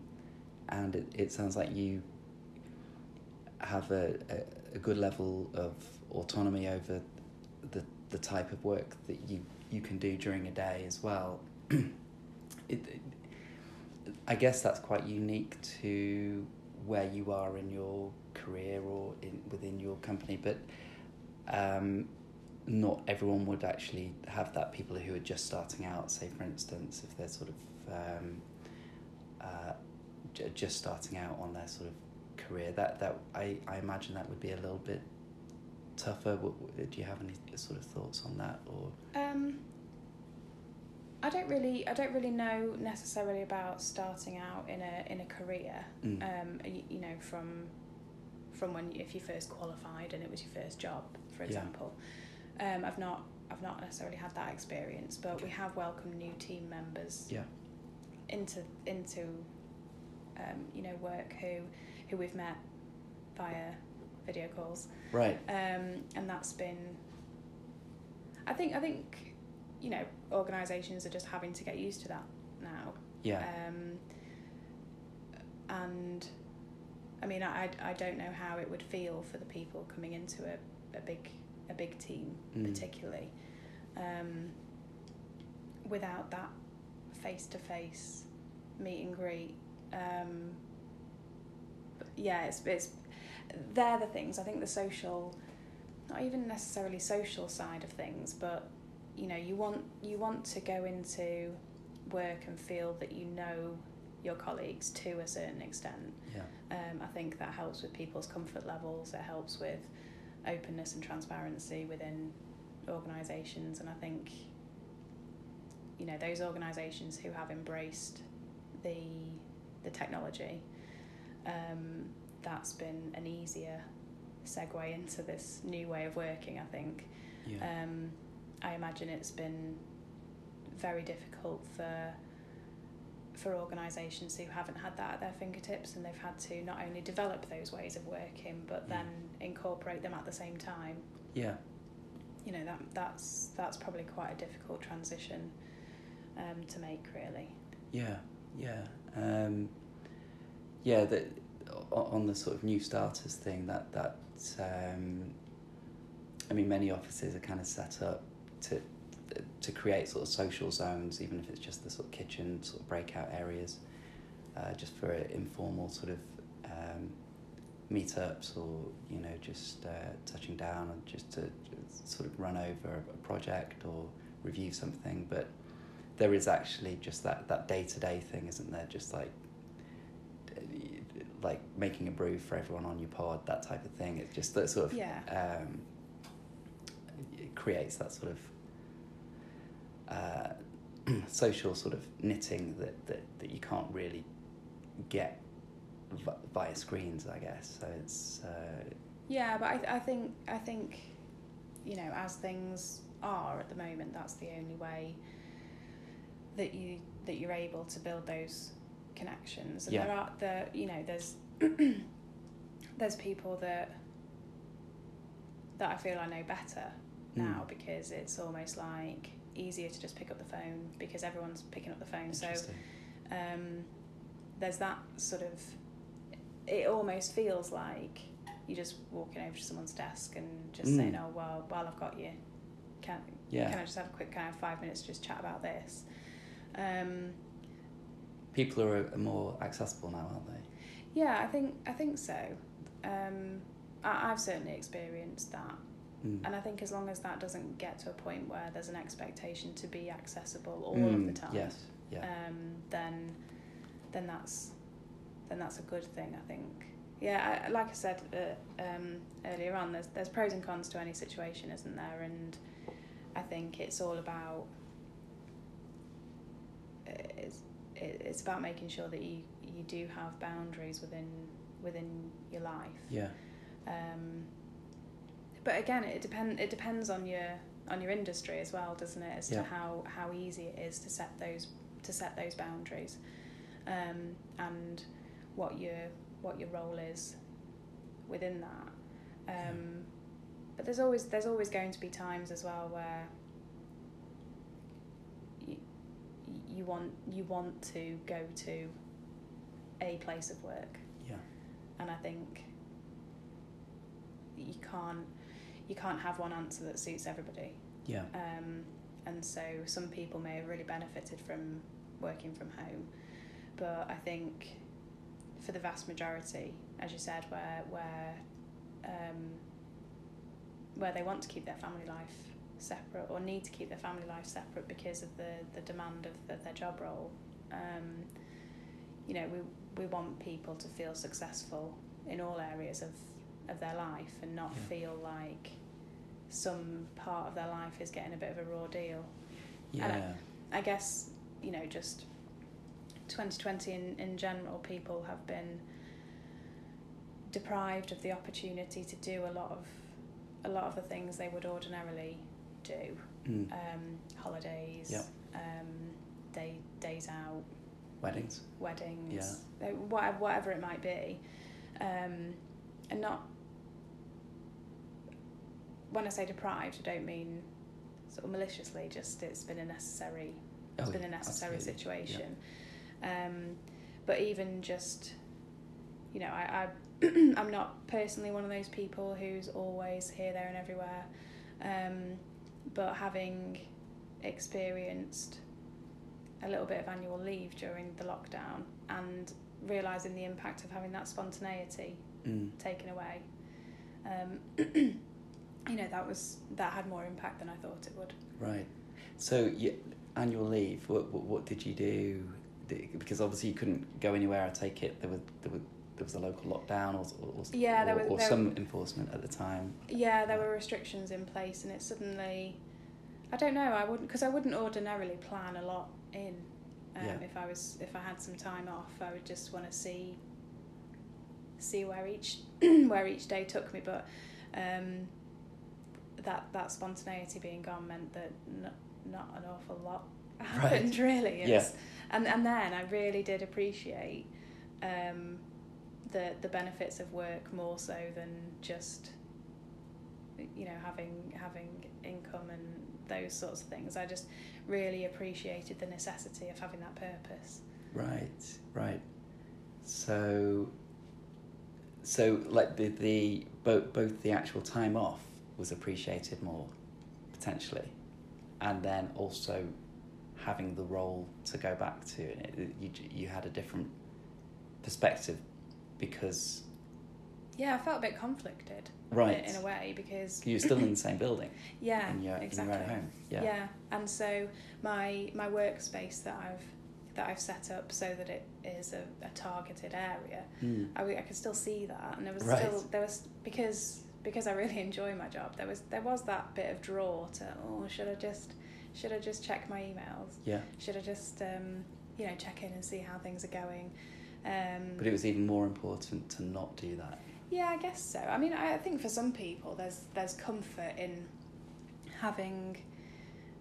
[0.68, 2.00] and it, it sounds like you
[3.58, 5.74] have a, a, a good level of
[6.12, 7.00] autonomy over
[7.72, 11.40] the the type of work that you, you can do during a day as well.
[12.72, 13.00] it,
[14.26, 16.46] I guess that's quite unique to
[16.86, 20.58] where you are in your career or in within your company, but
[21.48, 22.08] um,
[22.66, 24.72] not everyone would actually have that.
[24.72, 28.40] People who are just starting out, say for instance, if they're sort of um,
[29.40, 29.72] uh,
[30.34, 31.94] j- just starting out on their sort of
[32.46, 35.02] career, that that I, I imagine that would be a little bit
[35.96, 36.36] tougher.
[36.36, 39.58] Do you have any sort of thoughts on that, or Um,
[41.22, 45.24] I don't really, I don't really know necessarily about starting out in a in a
[45.26, 45.84] career.
[46.04, 46.22] Mm.
[46.22, 47.66] Um, you, you know, from
[48.52, 51.04] from when if you first qualified and it was your first job,
[51.36, 51.48] for Yeah.
[51.48, 51.94] example.
[52.60, 56.68] Um, I've not, I've not necessarily had that experience, but we have welcomed new team
[56.68, 57.42] members yeah,
[58.28, 59.22] into into
[60.36, 61.56] um, you know work who
[62.08, 62.56] who we've met
[63.36, 63.72] via
[64.26, 66.78] video calls right, um, and that's been
[68.46, 69.31] I think I think
[69.82, 72.24] you know organisations are just having to get used to that
[72.62, 72.94] now.
[73.22, 73.98] Yeah, um,
[75.68, 76.26] and
[77.22, 80.42] I mean I, I don't know how it would feel for the people coming into
[80.44, 80.56] a,
[80.96, 81.28] a big
[81.70, 82.64] a big team Mm.
[82.64, 83.28] particularly
[83.96, 84.50] um,
[85.88, 86.50] without that
[87.22, 88.24] face to face
[88.78, 89.54] meet and greet.
[89.92, 90.50] Um,
[92.16, 92.88] yeah it's, it's
[93.74, 94.38] they're the things.
[94.38, 95.34] I think the social
[96.10, 98.68] not even necessarily social side of things but
[99.16, 101.50] you know you want you want to go into
[102.10, 103.76] work and feel that you know
[104.24, 108.66] your colleagues to a certain extent yeah, um, I think that helps with people's comfort
[108.66, 109.12] levels.
[109.12, 109.80] It helps with
[110.46, 112.32] openness and transparency within
[112.88, 114.30] organisations, and I think
[115.98, 118.22] you know those organisations who have embraced
[118.82, 118.96] the
[119.84, 120.60] the technology.
[121.46, 122.06] Um,
[122.42, 123.80] that's been an easier
[124.46, 126.58] segue into this new way of working.
[126.58, 127.06] I think.
[127.46, 128.12] yeah, Um,
[128.62, 129.76] I imagine it's been
[130.78, 132.12] very difficult for
[133.34, 137.00] for organisations who haven't had that at their fingertips and they've had to not only
[137.00, 139.06] develop those ways of working but then
[139.40, 140.96] incorporate them at the same time.
[141.34, 141.54] Yeah.
[142.44, 145.50] You know that that's that's probably quite a difficult transition
[146.36, 147.48] um, to make, really.
[147.92, 148.16] Yeah,
[148.58, 148.82] yeah,
[149.16, 149.68] um,
[150.82, 151.04] yeah.
[151.04, 151.30] That
[151.90, 154.16] on the sort of new starters thing, that that
[154.58, 155.24] um,
[156.50, 158.22] I mean, many offices are kind of set up
[158.62, 158.80] to
[159.62, 162.80] to create sort of social zones, even if it's just the sort of kitchen sort
[162.82, 163.78] of breakout areas,
[164.56, 166.18] uh, just for informal sort of
[166.66, 167.10] um,
[167.90, 168.78] meetups or
[169.10, 169.90] you know just uh,
[170.26, 171.48] touching down and just to
[172.04, 174.04] sort of run over a project or
[174.42, 175.26] review something.
[175.30, 175.46] But
[176.18, 178.86] there is actually just that that day to day thing, isn't there?
[178.90, 179.32] Just like
[181.42, 184.18] like making a brew for everyone on your pod, that type of thing.
[184.18, 185.18] It's just that sort of Yeah.
[185.60, 185.80] um,
[187.38, 188.38] it creates that sort of
[190.12, 190.48] uh,
[191.26, 194.24] social sort of knitting that, that, that you can't really
[195.08, 195.40] get
[196.12, 197.78] vi- via screens, I guess.
[197.80, 198.84] So it's uh,
[199.28, 201.00] Yeah, but I, I think I think
[201.84, 205.14] you know as things are at the moment, that's the only way
[206.56, 208.72] that you that you're able to build those
[209.16, 209.86] connections.
[209.86, 210.06] And Yeah.
[210.06, 211.34] there are the you know there's
[212.98, 213.96] there's people that
[215.78, 216.84] that I feel I know better
[217.34, 217.68] now Mm.
[217.68, 221.98] because it's almost like easier to just pick up the phone because everyone's picking up
[221.98, 222.32] the phone.
[222.32, 222.48] So
[223.30, 223.84] um,
[224.60, 225.60] there's that sort of
[226.66, 228.20] it almost feels like
[228.68, 230.96] you're just walking over to someone's desk and just Mm.
[230.96, 232.30] saying, "Oh well, while I've got you,
[233.00, 235.40] can yeah, can I just have a quick kind of five minutes to just chat
[235.40, 236.04] about this?"
[236.76, 237.32] Um,
[238.54, 241.20] people are, are more accessible now, aren't they?
[241.20, 242.36] yeah, I think I think so.
[243.04, 243.60] Um,
[244.04, 245.74] I, I've certainly experienced that,
[246.26, 246.40] Mm.
[246.44, 248.96] and I think as long as that doesn't get to a point where there's an
[248.96, 251.76] expectation to be accessible all of Mm, the time, Yes,
[252.12, 253.34] yeah, um, then
[254.12, 254.70] then that's
[255.48, 256.36] then that's a good thing.
[256.36, 256.86] I think.
[257.20, 260.98] Yeah, I, like I said uh, um, earlier on, there's there's pros and cons to
[260.98, 262.22] any situation, isn't there?
[262.22, 262.56] And
[263.36, 264.66] I think it's all about
[267.06, 267.58] it's
[267.96, 271.28] it's about making sure that you you do have boundaries within
[271.82, 273.00] within your life.
[273.10, 273.28] yeah,
[273.86, 274.44] Um,
[275.64, 279.38] but again, it depend it depends on your on your industry as well, doesn't it?
[279.38, 279.58] As Yeah.
[279.58, 281.68] to how how easy it is to set those
[282.02, 283.18] to set those boundaries,
[283.86, 285.02] um, and
[285.56, 286.08] what your
[286.40, 287.36] what your role is
[288.28, 288.88] within that.
[289.70, 290.04] Um,
[290.76, 293.28] But there's always there's always going to be times as well where
[295.66, 295.76] you,
[296.66, 298.88] you want you want to go to
[300.00, 300.98] a place of work
[301.28, 301.36] yeah,
[302.00, 302.64] and I think
[304.56, 305.26] you can't
[305.88, 307.72] you can't have one answer that suits everybody.
[308.06, 308.84] yeah, Um,
[309.26, 311.80] and so some people may have really benefited from
[312.20, 313.06] working from home,
[313.76, 314.76] but I think
[315.60, 318.34] for the vast majority, as you said, where where
[319.04, 319.50] um,
[320.96, 322.36] where they want to keep their family life
[322.78, 326.32] separate or need to keep their family life separate because of the, the demand of
[326.48, 327.30] the, their job role.
[327.72, 328.24] Um,
[329.26, 329.60] you know, we
[330.02, 331.96] we want people to feel successful
[332.28, 333.10] in all areas of,
[333.68, 334.82] of their life and not Yeah.
[334.88, 335.70] feel like
[336.50, 339.24] some part of their life is getting a bit of a raw deal.
[339.92, 340.34] yeah,
[340.72, 341.30] I guess,
[341.62, 342.24] you know, just
[343.28, 345.80] 2020 in, in general, people have been
[347.50, 349.86] deprived of the opportunity to do a lot of
[350.64, 352.38] a lot of the things they would ordinarily
[352.84, 353.16] do.
[353.48, 353.70] mm.
[353.72, 355.24] Um, holidays, Yep.
[355.54, 356.10] um,
[356.52, 357.62] day days out,
[358.20, 361.38] weddings, weddings, uh, whatever, whatever it might be,
[362.00, 362.54] um,
[363.10, 363.42] and not.
[366.12, 367.62] When I say deprived, I don't mean
[368.28, 369.08] sort of maliciously.
[369.10, 370.52] Just it's been a necessary,
[370.98, 372.56] it's Oh, been a necessary absolutely, situation.
[373.22, 373.76] Um,
[374.26, 375.32] but even just,
[376.32, 376.86] you know, I,
[377.22, 381.24] I I'm not personally one of those people who's always here, there, and everywhere.
[381.82, 382.38] Um,
[382.94, 383.80] but having
[384.42, 385.58] experienced
[386.64, 389.52] a little bit of annual leave during the lockdown and
[389.86, 392.70] realizing the impact of having that spontaneity Mm.
[392.80, 393.40] taken away,
[394.26, 394.58] um,
[395.88, 398.32] you know, that was that had more impact than I thought it would.
[398.60, 398.86] Right.
[399.36, 399.94] So, you,
[400.36, 401.08] annual leave.
[401.08, 402.48] What, what what did you do?
[402.88, 404.64] Because obviously you couldn't go anywhere.
[404.64, 405.80] I take it there was there was
[406.16, 409.30] there was a local lockdown or or, Yeah, or, there was- or there- some enforcement
[409.32, 409.92] at the time.
[410.08, 412.76] Yeah, there were restrictions in place, and it suddenly,
[413.52, 416.54] I don't know, I wouldn't because I wouldn't ordinarily plan a lot in.
[417.16, 417.36] Um, Yeah.
[417.42, 420.38] If I was if I had some time off, I would just want to see
[421.78, 424.26] see where each where each day took me, but
[424.74, 425.26] um,
[426.44, 428.94] that that spontaneity being gone meant that not,
[429.30, 430.24] not an awful lot
[430.58, 431.64] happened really.
[431.66, 431.84] Yeah.
[432.30, 434.46] And and then I really did appreciate
[435.02, 435.58] um,
[436.30, 438.50] the the benefits of work more so than
[438.80, 439.30] just
[440.76, 444.16] you know having having income and those sorts of things.
[444.16, 444.46] I just
[444.86, 447.80] really appreciated the necessity of having that purpose.
[448.14, 449.20] Right, right.
[450.04, 450.88] So,
[452.22, 455.40] so like the the both both the actual time off
[455.76, 456.86] was appreciated more,
[457.52, 458.08] potentially,
[458.80, 459.84] and then also
[460.56, 462.94] having the role to go back to it.
[463.00, 464.08] You you had a different
[465.02, 465.58] perspective
[466.18, 466.82] because
[467.76, 469.10] Yeah, I felt a bit conflicted.
[469.30, 469.66] Right.
[469.66, 471.70] In a way because you're still in the same building.
[472.02, 472.94] yeah, in your, exactly.
[472.94, 473.30] in your own home.
[473.50, 473.62] Yeah.
[473.64, 474.68] yeah and so
[475.02, 476.84] my my workspace that i've
[477.34, 481.08] that i've set up so that it is a, a targeted area Mm.
[481.16, 482.78] I, I could still see that and there was Right.
[482.82, 486.74] still there was because because i really enjoy my job there was there was that
[486.74, 488.72] bit of draw to oh should i just
[489.14, 490.80] should i just check my emails Yeah.
[490.98, 492.04] should i just um
[492.38, 494.10] you know check in and see how things are going
[494.64, 497.38] um But it was even more important to not do that.
[497.70, 498.38] yeah, I guess so.
[498.38, 501.44] I mean, I think for some people, there's there's comfort in
[502.40, 503.02] having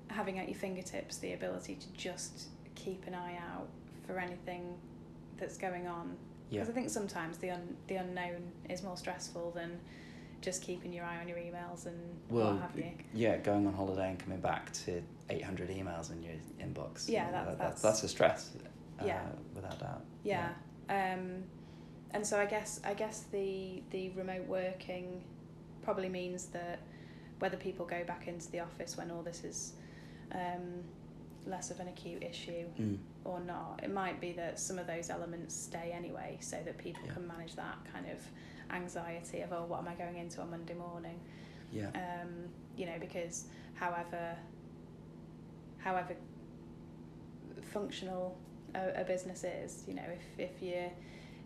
[0.09, 3.67] having at your fingertips the ability to just keep an eye out
[4.07, 4.73] for anything
[5.37, 6.15] that's going on.
[6.49, 6.59] Yeah.
[6.61, 9.79] Because I think sometimes the un, the unknown is more stressful than
[10.41, 11.95] just keeping your eye on your emails and
[12.29, 12.91] Well, what have you.
[13.13, 17.07] yeah, going on holiday and coming back to 800 emails in your inbox.
[17.07, 18.51] Yeah, that- That- that's- that's a stress.
[18.99, 19.21] Uh, Yeah.
[19.55, 20.05] Without doubt.
[20.23, 20.53] Yeah.
[20.89, 21.43] Um,
[22.11, 25.23] and so I guess I guess the the remote working
[25.81, 26.79] probably means that
[27.39, 29.73] whether people go back into the office when all this is
[30.33, 30.83] um,
[31.47, 32.97] less of an acute issue Mm.
[33.25, 37.01] or not, it might be that some of those elements stay anyway, so that people
[37.05, 37.13] Yeah.
[37.13, 38.19] can manage that kind of
[38.71, 41.19] anxiety of oh, what am I going into on Monday morning?
[41.71, 41.87] Yeah.
[41.95, 42.29] um,
[42.75, 44.35] you know, because however,
[45.77, 46.15] however
[47.71, 48.37] functional
[48.75, 50.91] a, a business is, you know, if, if you're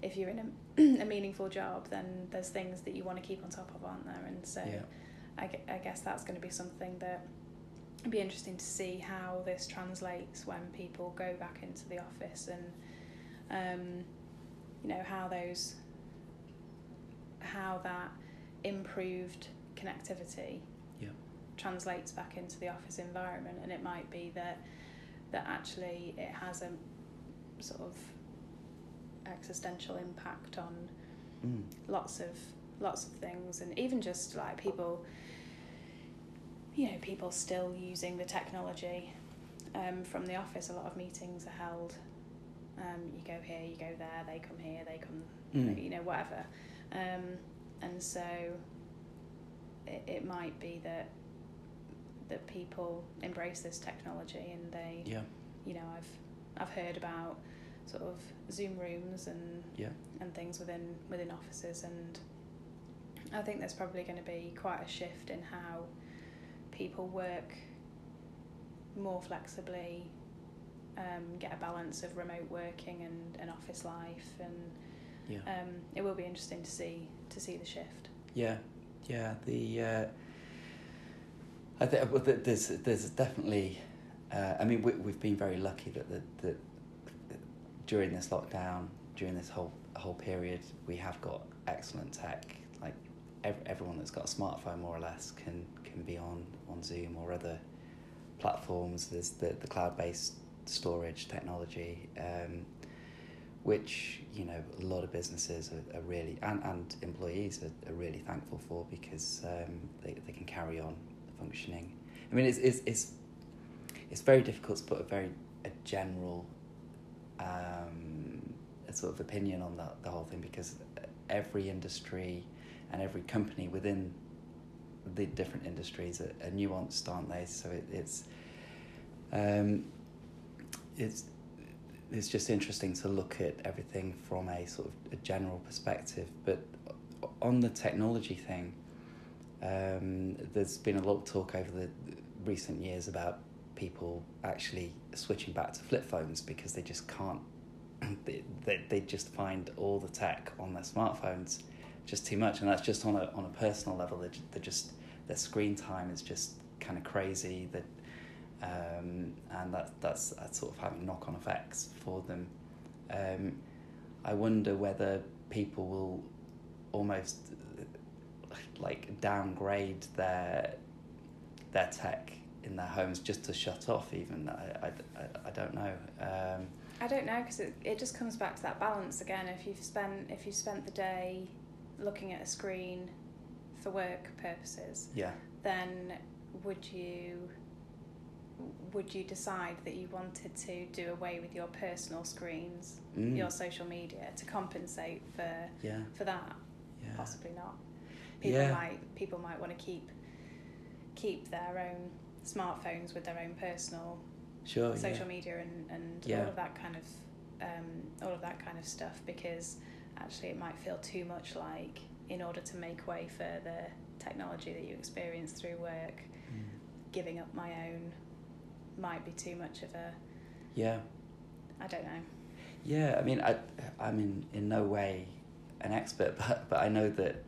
[0.01, 0.39] if you're in
[0.77, 3.83] a, a meaningful job, then there's things that you want to keep on top of,
[3.85, 4.23] aren't there?
[4.27, 4.81] And so, Yeah.
[5.37, 7.25] I, I guess that's going to be something that
[7.99, 12.49] it'd be interesting to see how this translates when people go back into the office
[12.49, 12.71] and
[13.51, 14.03] um,
[14.83, 15.75] you know how those
[17.45, 18.11] how that
[18.63, 20.59] improved connectivity
[20.99, 21.09] Yeah.
[21.57, 24.59] translates back into the office environment and it might be that
[25.31, 26.69] that actually it has a
[27.61, 27.95] sort of
[29.25, 30.73] existential impact on
[31.45, 31.63] Mm.
[31.87, 32.37] lots of
[32.79, 35.03] lots of things and even just like people
[36.75, 39.13] you know people still using the technology
[39.75, 41.93] um, from the office a lot of meetings are held
[42.77, 45.21] um, you go here you go there they come here they come
[45.53, 45.81] Mm.
[45.81, 46.45] you know whatever
[46.91, 47.23] um,
[47.81, 48.23] and so
[49.87, 51.09] it, it might be that
[52.29, 55.21] that people embrace this technology and they Yeah.
[55.65, 57.37] you know I've I've heard about
[57.85, 58.15] sort of
[58.51, 59.89] Zoom rooms and Yeah.
[60.19, 62.19] and things within within offices and
[63.33, 65.83] I think there's probably going to be quite a shift in how
[66.71, 67.53] people work
[68.97, 70.03] more flexibly
[70.97, 74.53] um, get a balance of remote working and, and office life and
[75.29, 75.39] Yeah.
[75.47, 78.57] um, it will be interesting to see to see the shift Yeah,
[79.07, 79.35] yeah.
[79.45, 80.05] The uh,
[81.79, 83.81] I think well, there's there's definitely.
[84.31, 86.57] Uh, I mean, we, we've been very lucky that that that
[87.87, 92.55] during this lockdown, during this whole whole period, we have got excellent tech.
[92.81, 92.95] Like
[93.43, 97.17] ev- everyone that's got a smartphone, more or less, can can be on on Zoom
[97.17, 97.59] or other
[98.39, 99.07] platforms.
[99.07, 100.35] There's the the cloud based
[100.65, 102.09] storage technology.
[102.17, 102.65] Um,
[103.65, 107.95] which you know a lot of businesses are, are really and, and employees are, are
[107.95, 110.95] really thankful for because um, they, they can carry on
[111.39, 111.91] functioning.
[112.31, 113.11] I mean, it's, it's it's
[114.11, 115.29] it's very difficult to put a very
[115.65, 116.45] a general
[117.39, 118.53] um,
[118.87, 120.75] a sort of opinion on that the whole thing because
[121.31, 122.43] every industry
[122.91, 124.13] and every company within
[125.15, 127.45] the different industries are, are nuanced, aren't they?
[127.45, 128.25] So it, it's
[129.33, 129.85] um,
[130.97, 131.23] it's
[132.11, 136.27] it's just interesting to look at everything from a sort of a general perspective.
[136.45, 136.59] But
[137.41, 138.73] on the technology thing,
[139.61, 141.89] um, there's been a lot of talk over the
[142.45, 143.39] recent years about
[143.75, 147.41] people actually switching back to flip phones because they just can't.
[148.25, 151.63] They, they, they just find all the tech on their smartphones
[152.05, 154.17] just too much, and that's just on a on a personal level.
[154.19, 154.91] They they just
[155.27, 157.67] their screen time is just kind of crazy.
[157.71, 157.83] That
[158.61, 162.47] um, and that that's, that's sort of having knock on effects for them.
[163.11, 163.53] Um,
[164.23, 166.23] I wonder whether people will
[166.91, 167.37] almost
[168.79, 170.75] like downgrade their
[171.71, 172.31] their tech
[172.63, 174.13] in their homes just to shut off.
[174.13, 174.87] Even I, I,
[175.19, 175.93] I, I don't know.
[176.19, 176.67] Um,
[177.01, 179.47] I don't know because it, it just comes back to that balance again.
[179.47, 181.47] If you've spent if you've spent the day
[181.99, 183.09] looking at a screen
[183.81, 185.31] for work purposes, yeah,
[185.63, 186.13] then
[186.63, 187.49] would you
[188.93, 193.49] would you decide that you wanted to do away with your personal screens, mm, your
[193.49, 195.51] social media, to compensate for
[195.83, 196.55] yeah, for that?
[197.03, 197.75] yeah, Possibly not.
[198.39, 198.71] People Yeah.
[198.71, 200.09] might people might want to keep
[201.15, 202.09] keep their own
[202.45, 204.19] smartphones with their own personal
[204.65, 207.03] sure, social media and, and all of that kind of
[207.61, 207.85] um,
[208.21, 209.77] all of that kind of stuff because
[210.17, 213.79] actually it might feel too much like in order to make way for the
[214.23, 216.21] technology that you experience through work
[216.53, 217.11] Mm.
[217.11, 218.11] giving up my own
[218.97, 220.11] might be too much of a
[220.75, 220.97] yeah.
[221.81, 222.21] I don't know
[222.85, 223.57] Yeah, I mean, I,
[223.99, 225.27] I'm in, in no way
[225.81, 227.43] an expert, but, but I know that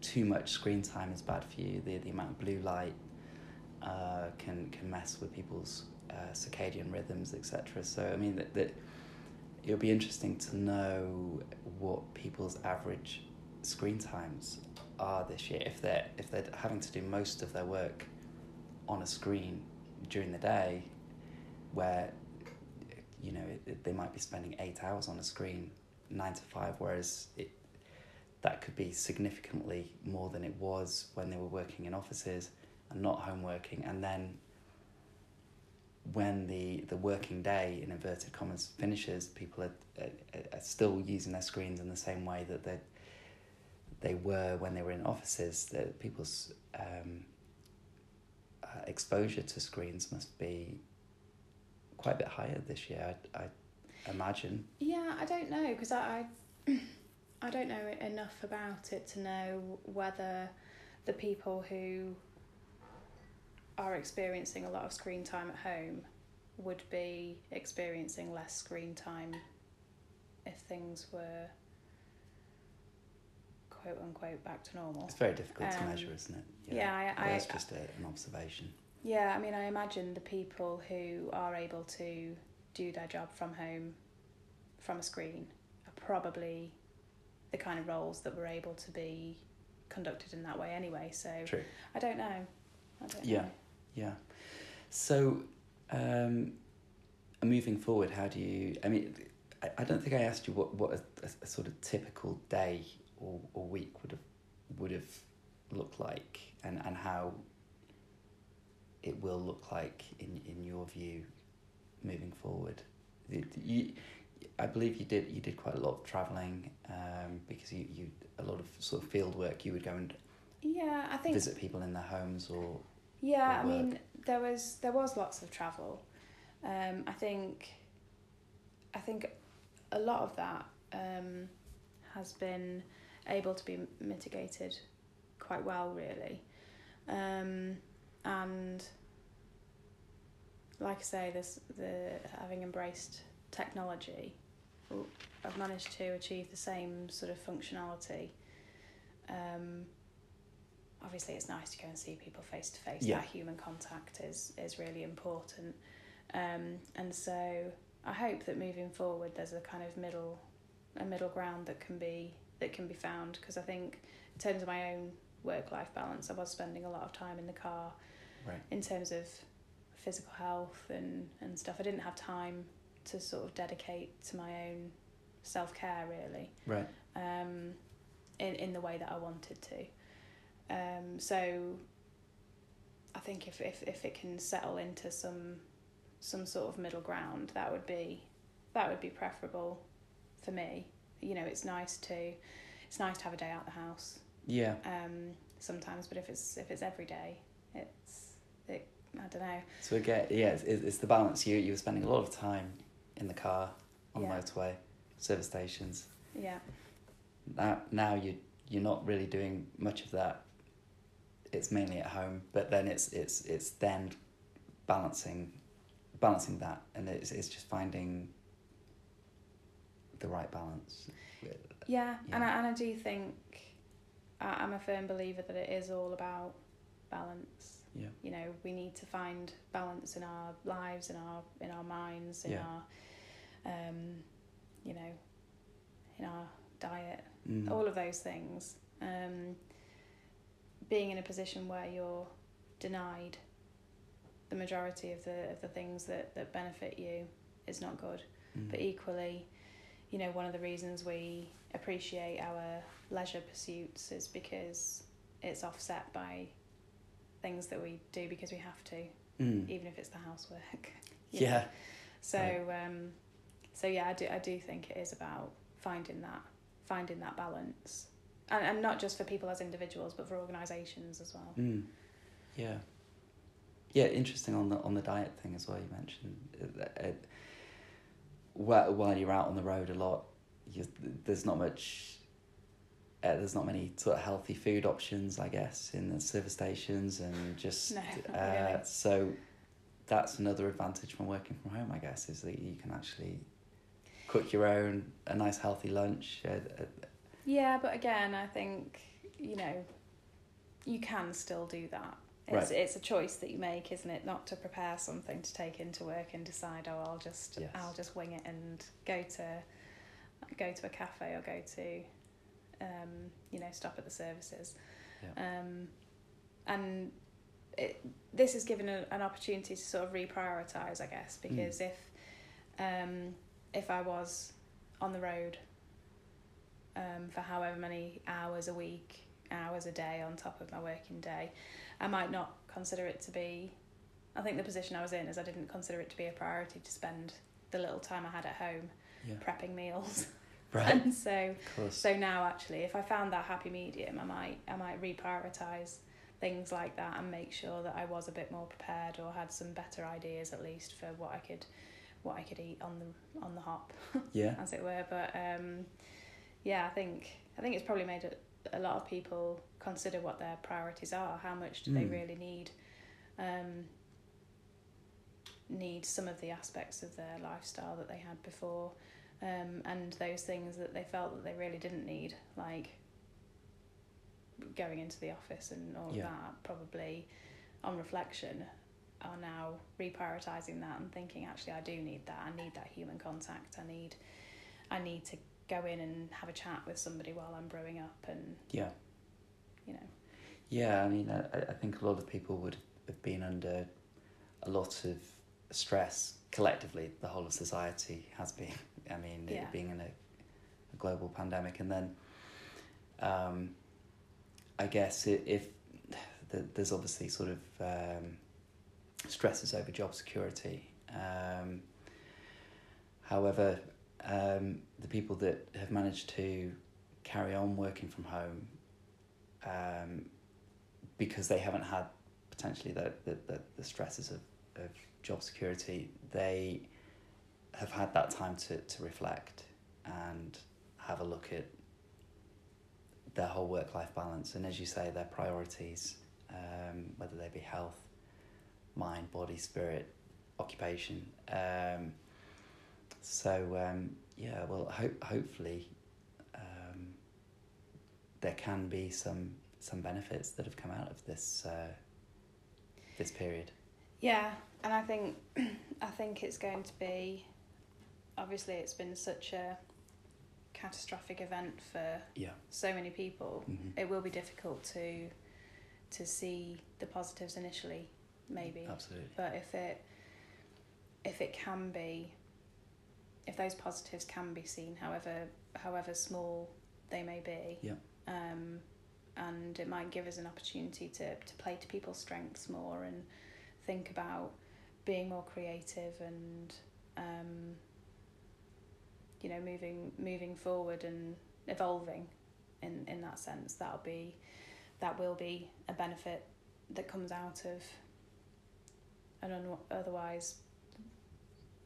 [0.00, 1.80] too much screen time is bad for you.
[1.84, 2.94] The, the amount of blue light
[3.82, 7.82] uh, can, can mess with people's uh, circadian rhythms, etc.
[7.82, 8.74] So, I mean, that, that
[9.64, 11.40] it'll be interesting to know
[11.78, 13.22] what people's average
[13.62, 14.58] screen times
[14.98, 15.62] are this year.
[15.64, 18.04] If they're, if they're having to do most of their work
[18.88, 19.62] on a screen
[20.08, 20.82] during the day,
[21.72, 22.12] where
[23.22, 25.70] you know, it, it, they might be spending eight hours on a screen,
[26.10, 27.50] nine to five, whereas it
[28.42, 32.50] that could be significantly more than it was when they were working in offices
[32.90, 33.82] and not home working.
[33.84, 34.34] And then
[36.12, 40.10] when the, the working day, in inverted commas, finishes, people are, are,
[40.52, 42.78] are still using their screens in the same way that they
[44.02, 45.66] they were when they were in offices.
[45.72, 47.24] That people's um,
[48.76, 50.78] uh, exposure to screens must be
[51.96, 53.16] quite a bit higher this year.
[53.34, 54.64] I, I imagine.
[54.78, 56.26] yeah I don't know because I,
[56.68, 56.78] I
[57.42, 60.48] I don't know enough about it to know whether
[61.04, 62.14] the people who
[63.78, 66.02] are experiencing a lot of screen time at home
[66.56, 69.34] would be experiencing less screen time
[70.46, 71.46] if things were
[73.86, 75.04] quote unquote back to normal.
[75.04, 76.74] It's very difficult to Um, measure, isn't it?
[76.74, 78.72] Yeah, I, I, That's just a, an observation.
[79.04, 82.36] yeah, I mean, I imagine the people who are able to
[82.74, 83.94] do their job from home,
[84.80, 85.46] from a screen,
[85.86, 86.72] are probably
[87.52, 89.38] the kind of roles that were able to be
[89.88, 91.10] conducted in that way anyway.
[91.12, 91.62] So True.
[91.94, 92.46] I don't know.
[93.02, 93.42] I don't Yeah.
[93.42, 93.50] know.
[93.94, 94.12] Yeah.
[94.90, 95.42] So,
[95.92, 96.54] um,
[97.44, 98.74] moving forward, how do you?
[98.82, 99.14] I mean,
[99.62, 102.40] I, I don't think I asked you what what a, a, a sort of typical
[102.48, 102.84] day
[103.20, 104.20] or, or week would have
[104.78, 105.08] would have
[105.70, 107.32] looked like, and, and how
[109.02, 111.22] it will look like in in your view,
[112.02, 112.82] moving forward.
[113.28, 113.92] You,
[114.58, 118.10] I believe you did you did quite a lot of traveling um, because you, you
[118.38, 119.64] a lot of sort of field work.
[119.64, 120.14] You would go and
[120.62, 122.80] Yeah, I think visit people in their homes or
[123.20, 126.02] Yeah, or I mean there was there was lots of travel.
[126.64, 127.68] Um, I think
[128.94, 129.30] I think
[129.92, 131.48] a lot of that um,
[132.14, 132.82] has been
[133.28, 134.76] able to be mitigated
[135.38, 136.40] quite well, really.
[137.08, 137.76] Um,
[138.24, 138.84] and
[140.80, 142.10] like I say, this the
[142.40, 144.34] having embraced technology,
[145.44, 148.28] I've managed to achieve the same sort of functionality.
[149.28, 149.86] Um,
[151.06, 153.06] obviously it's nice to go and see people face to face.
[153.16, 155.74] That human contact is is really important.
[156.34, 157.72] Um, and so
[158.04, 160.38] I hope that moving forward there's a kind of middle
[160.98, 163.98] a middle ground that can be that can be found because I think
[164.34, 165.12] in terms of my own
[165.44, 167.92] work life balance I was spending a lot of time in the car
[168.46, 168.60] right.
[168.70, 169.26] in terms of
[169.94, 171.76] physical health and, and stuff.
[171.78, 172.64] I didn't have time
[173.06, 174.90] to sort of dedicate to my own
[175.42, 176.88] self care really Right.
[177.14, 177.72] um,
[178.38, 179.86] in in the way that I wanted to.
[180.68, 181.76] Um, so
[183.14, 185.56] I think if, if if it can settle into some
[186.20, 188.22] some sort of middle ground, that would be
[188.74, 189.80] that would be preferable
[190.44, 190.86] for me.
[191.20, 192.14] You know, it's nice to
[192.86, 194.74] it's nice to have a day out the house Yeah.
[194.84, 197.36] um, sometimes, but if it's if it's every day,
[197.74, 198.32] it's
[198.68, 198.86] it,
[199.18, 199.60] I don't know.
[199.80, 201.46] So again, yeah, it's, it's the balance.
[201.46, 202.72] You you were spending a lot of time
[203.16, 203.70] in the car
[204.14, 204.40] on Yeah.
[204.40, 204.72] the motorway,
[205.18, 206.04] service stations.
[206.34, 206.58] Yeah,
[207.56, 208.36] Now now you
[208.68, 210.42] you're not really doing much of that.
[211.52, 214.10] It's mainly at home, but then it's it's it's then
[214.86, 215.52] balancing
[216.20, 218.28] balancing that, and it's it's just finding
[220.20, 221.10] the right balance.
[221.86, 222.54] yeah, and Yeah.
[222.54, 223.34] I and I do think
[224.40, 226.54] I, I'm a firm believer that it is all about
[227.10, 227.78] balance.
[227.94, 228.08] Yeah.
[228.22, 232.44] You know, we need to find balance in our lives, in our in our minds,
[232.44, 232.64] in Yeah.
[232.66, 232.82] our,
[233.88, 234.16] um,
[234.84, 235.12] you know,
[236.18, 236.46] in our
[236.80, 237.70] diet, Mm.
[237.70, 238.76] all of those things.
[239.00, 239.56] Um,
[240.88, 242.26] being in a position where you're
[242.80, 243.38] denied
[244.50, 247.26] the majority of the of the things that that benefit you
[247.66, 248.22] is not good.
[248.58, 248.70] Mm.
[248.70, 249.46] But equally,
[250.10, 255.04] you know, one of the reasons we appreciate our leisure pursuits is because
[255.42, 256.46] it's offset by
[257.42, 258.96] things that we do because we have to,
[259.40, 259.68] Mm.
[259.68, 260.90] even if it's the housework.
[261.32, 261.46] you know.
[261.46, 261.64] Yeah.
[262.22, 262.84] So Right.
[262.86, 263.12] um,
[263.74, 265.50] so yeah, I do I do think it is about
[265.80, 266.40] finding that
[266.86, 268.06] finding that balance,
[268.50, 271.52] and and not just for people as individuals, but for organisations as well.
[271.58, 271.84] Mm.
[272.56, 272.78] Yeah.
[273.92, 275.78] Yeah, interesting on the on the diet thing as well.
[275.78, 276.36] You mentioned
[276.80, 277.12] uh, uh,
[278.56, 280.24] while while you're out on the road a lot,
[280.72, 280.86] you,
[281.24, 282.12] there's not much.
[283.24, 287.20] Uh, there's not many sort of healthy food options, I guess, in the service stations,
[287.20, 288.00] and just No,
[288.32, 288.80] uh, really.
[288.84, 289.28] so
[290.06, 293.40] that's another advantage from working from home, I guess, is that you can actually
[294.28, 296.42] cook your own a nice healthy lunch.
[297.44, 299.00] Yeah, but again, I think
[299.38, 299.84] you know
[300.84, 302.16] you can still do that.
[302.48, 302.78] It's Right.
[302.80, 304.24] it's a choice that you make, isn't it?
[304.24, 307.70] Not to prepare something to take into work and decide, oh, I'll just Yes.
[307.74, 309.62] I'll just wing it and go to
[310.56, 312.02] go to a cafe or go to
[312.80, 314.74] um, you know stop at the services.
[315.22, 315.60] Yeah.
[315.60, 315.88] Um,
[316.68, 317.10] and
[317.78, 321.96] it, this has given a, an opportunity to sort of reprioritize, I guess, because if
[322.78, 323.34] um,
[323.74, 324.52] if I was
[325.00, 325.58] on the road
[326.94, 331.20] um, for however many hours a week, hours a day on top of my working
[331.20, 331.50] day,
[332.00, 333.72] I might not consider it to be.
[334.34, 336.32] I think the position I was in is I didn't consider it to be a
[336.32, 337.32] priority to spend
[337.70, 338.90] the little time I had at home
[339.26, 340.26] yeah, prepping meals,
[340.72, 340.92] right.
[340.92, 341.54] and so
[341.90, 345.96] so now actually if I found that happy medium I might I might reprioritize
[346.40, 349.52] things like that and make sure that I was a bit more prepared or had
[349.52, 351.64] some better ideas at least for what I could
[352.22, 353.92] what I could eat on the on the hop
[354.32, 354.54] yeah.
[354.60, 355.86] as it were but um
[356.64, 357.28] yeah I think
[357.58, 358.32] I think it's probably made a,
[358.72, 362.10] a lot of people consider what their priorities are how much do they Mm.
[362.10, 362.70] really need
[363.38, 363.84] um
[365.68, 368.92] need some of the aspects of their lifestyle that they had before
[369.42, 372.88] um, and those things that they felt that they really didn't need, like
[374.74, 376.22] going into the office and all Yeah.
[376.22, 377.26] that, probably
[377.84, 378.64] on reflection
[379.22, 382.38] are now reprioritizing that and thinking actually I do need that.
[382.46, 383.78] I need that human contact.
[383.78, 384.14] I need
[384.90, 385.36] I need to
[385.68, 388.88] go in and have a chat with somebody while I'm brewing up and Yeah.
[389.86, 390.00] you know
[390.68, 393.86] Yeah, I mean, I, I think a lot of people would have been under
[394.62, 395.16] a lot of
[395.70, 397.10] stress collectively.
[397.20, 398.72] The whole of society has been.
[399.10, 399.66] I mean, Yeah.
[399.72, 402.16] being in a, a global pandemic, and then,
[403.20, 403.70] um,
[404.78, 405.66] I guess if
[406.50, 408.36] th there's obviously sort of um,
[409.28, 410.88] stresses over job security.
[411.10, 411.82] Um,
[413.22, 413.78] however,
[414.26, 416.72] um, the people that have managed to
[417.24, 418.66] carry on working from home
[419.64, 420.24] um,
[421.18, 422.06] because they haven't had
[422.50, 424.40] potentially the, the, the, stresses of,
[424.76, 424.90] of
[425.22, 426.80] job security, they
[427.72, 429.64] have had that time to, to reflect
[430.04, 430.58] and
[430.96, 431.66] have a look at
[433.34, 434.54] their whole work life balance.
[434.54, 436.16] And as you say, their priorities,
[436.50, 438.00] um, whether they be health,
[438.94, 440.12] mind, body, spirit,
[440.58, 441.26] occupation.
[441.52, 442.12] Um,
[443.28, 445.88] so, um, yeah, well, hope, hopefully
[446.54, 447.08] um,
[448.40, 449.50] there can be some
[449.80, 451.88] some benefits that have come out of this uh,
[453.18, 453.72] this period.
[454.20, 454.52] Yeah,
[454.84, 455.36] and I think
[456.00, 457.44] I think it's going to be
[458.38, 459.76] obviously it's been such a
[460.72, 462.50] catastrophic event for Yeah.
[462.70, 463.64] so many people.
[463.66, 465.28] hmm It will be difficult to
[466.12, 468.08] to see the positives initially,
[468.48, 468.86] maybe.
[468.88, 469.28] Absolutely.
[469.36, 470.04] But if it
[471.24, 472.30] if it can be
[473.46, 476.70] if those positives can be seen, however however small
[477.10, 477.94] they may be, Yeah.
[478.26, 478.80] um,
[479.36, 483.22] and it might give us an opportunity to, to play to people's strengths more and
[483.84, 484.50] think about
[485.04, 486.74] being more creative and
[487.16, 487.76] um,
[489.42, 491.36] you know moving moving forward and
[491.68, 492.26] evolving
[492.82, 494.34] in in that sense that'll be
[495.00, 496.44] that will be a benefit
[496.90, 497.82] that comes out of
[499.42, 500.56] an un- otherwise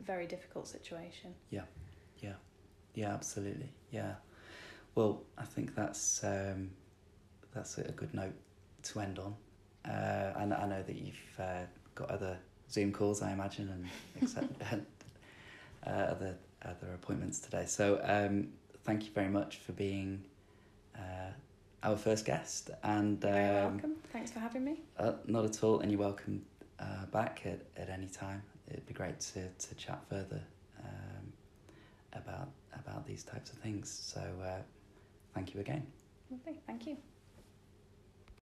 [0.05, 1.63] very difficult situation Yeah,
[2.21, 2.35] yeah,
[2.95, 3.71] yeah, absolutely.
[3.91, 4.15] Yeah.
[4.95, 6.71] Well, I think that's um,
[7.55, 8.35] that's a good note
[8.85, 9.35] to end on.
[9.85, 12.37] Uh, and I know that you've uh, got other
[12.71, 13.87] Zoom calls, I imagine, and
[14.21, 14.63] except,
[15.87, 17.65] uh, other other appointments today.
[17.67, 18.49] So um,
[18.85, 20.25] thank you very much for being
[20.97, 21.31] uh,
[21.83, 22.71] our first guest.
[22.83, 26.45] And You're um, welcome thanks for having me uh, not at all, and you're welcome
[26.79, 28.43] uh, back at, at any time.
[28.71, 30.41] It'd be great to, to chat further
[30.79, 31.33] um,
[32.13, 33.91] about about these types of things.
[33.91, 34.63] So uh,
[35.35, 35.87] thank you again.
[36.67, 36.97] Thank you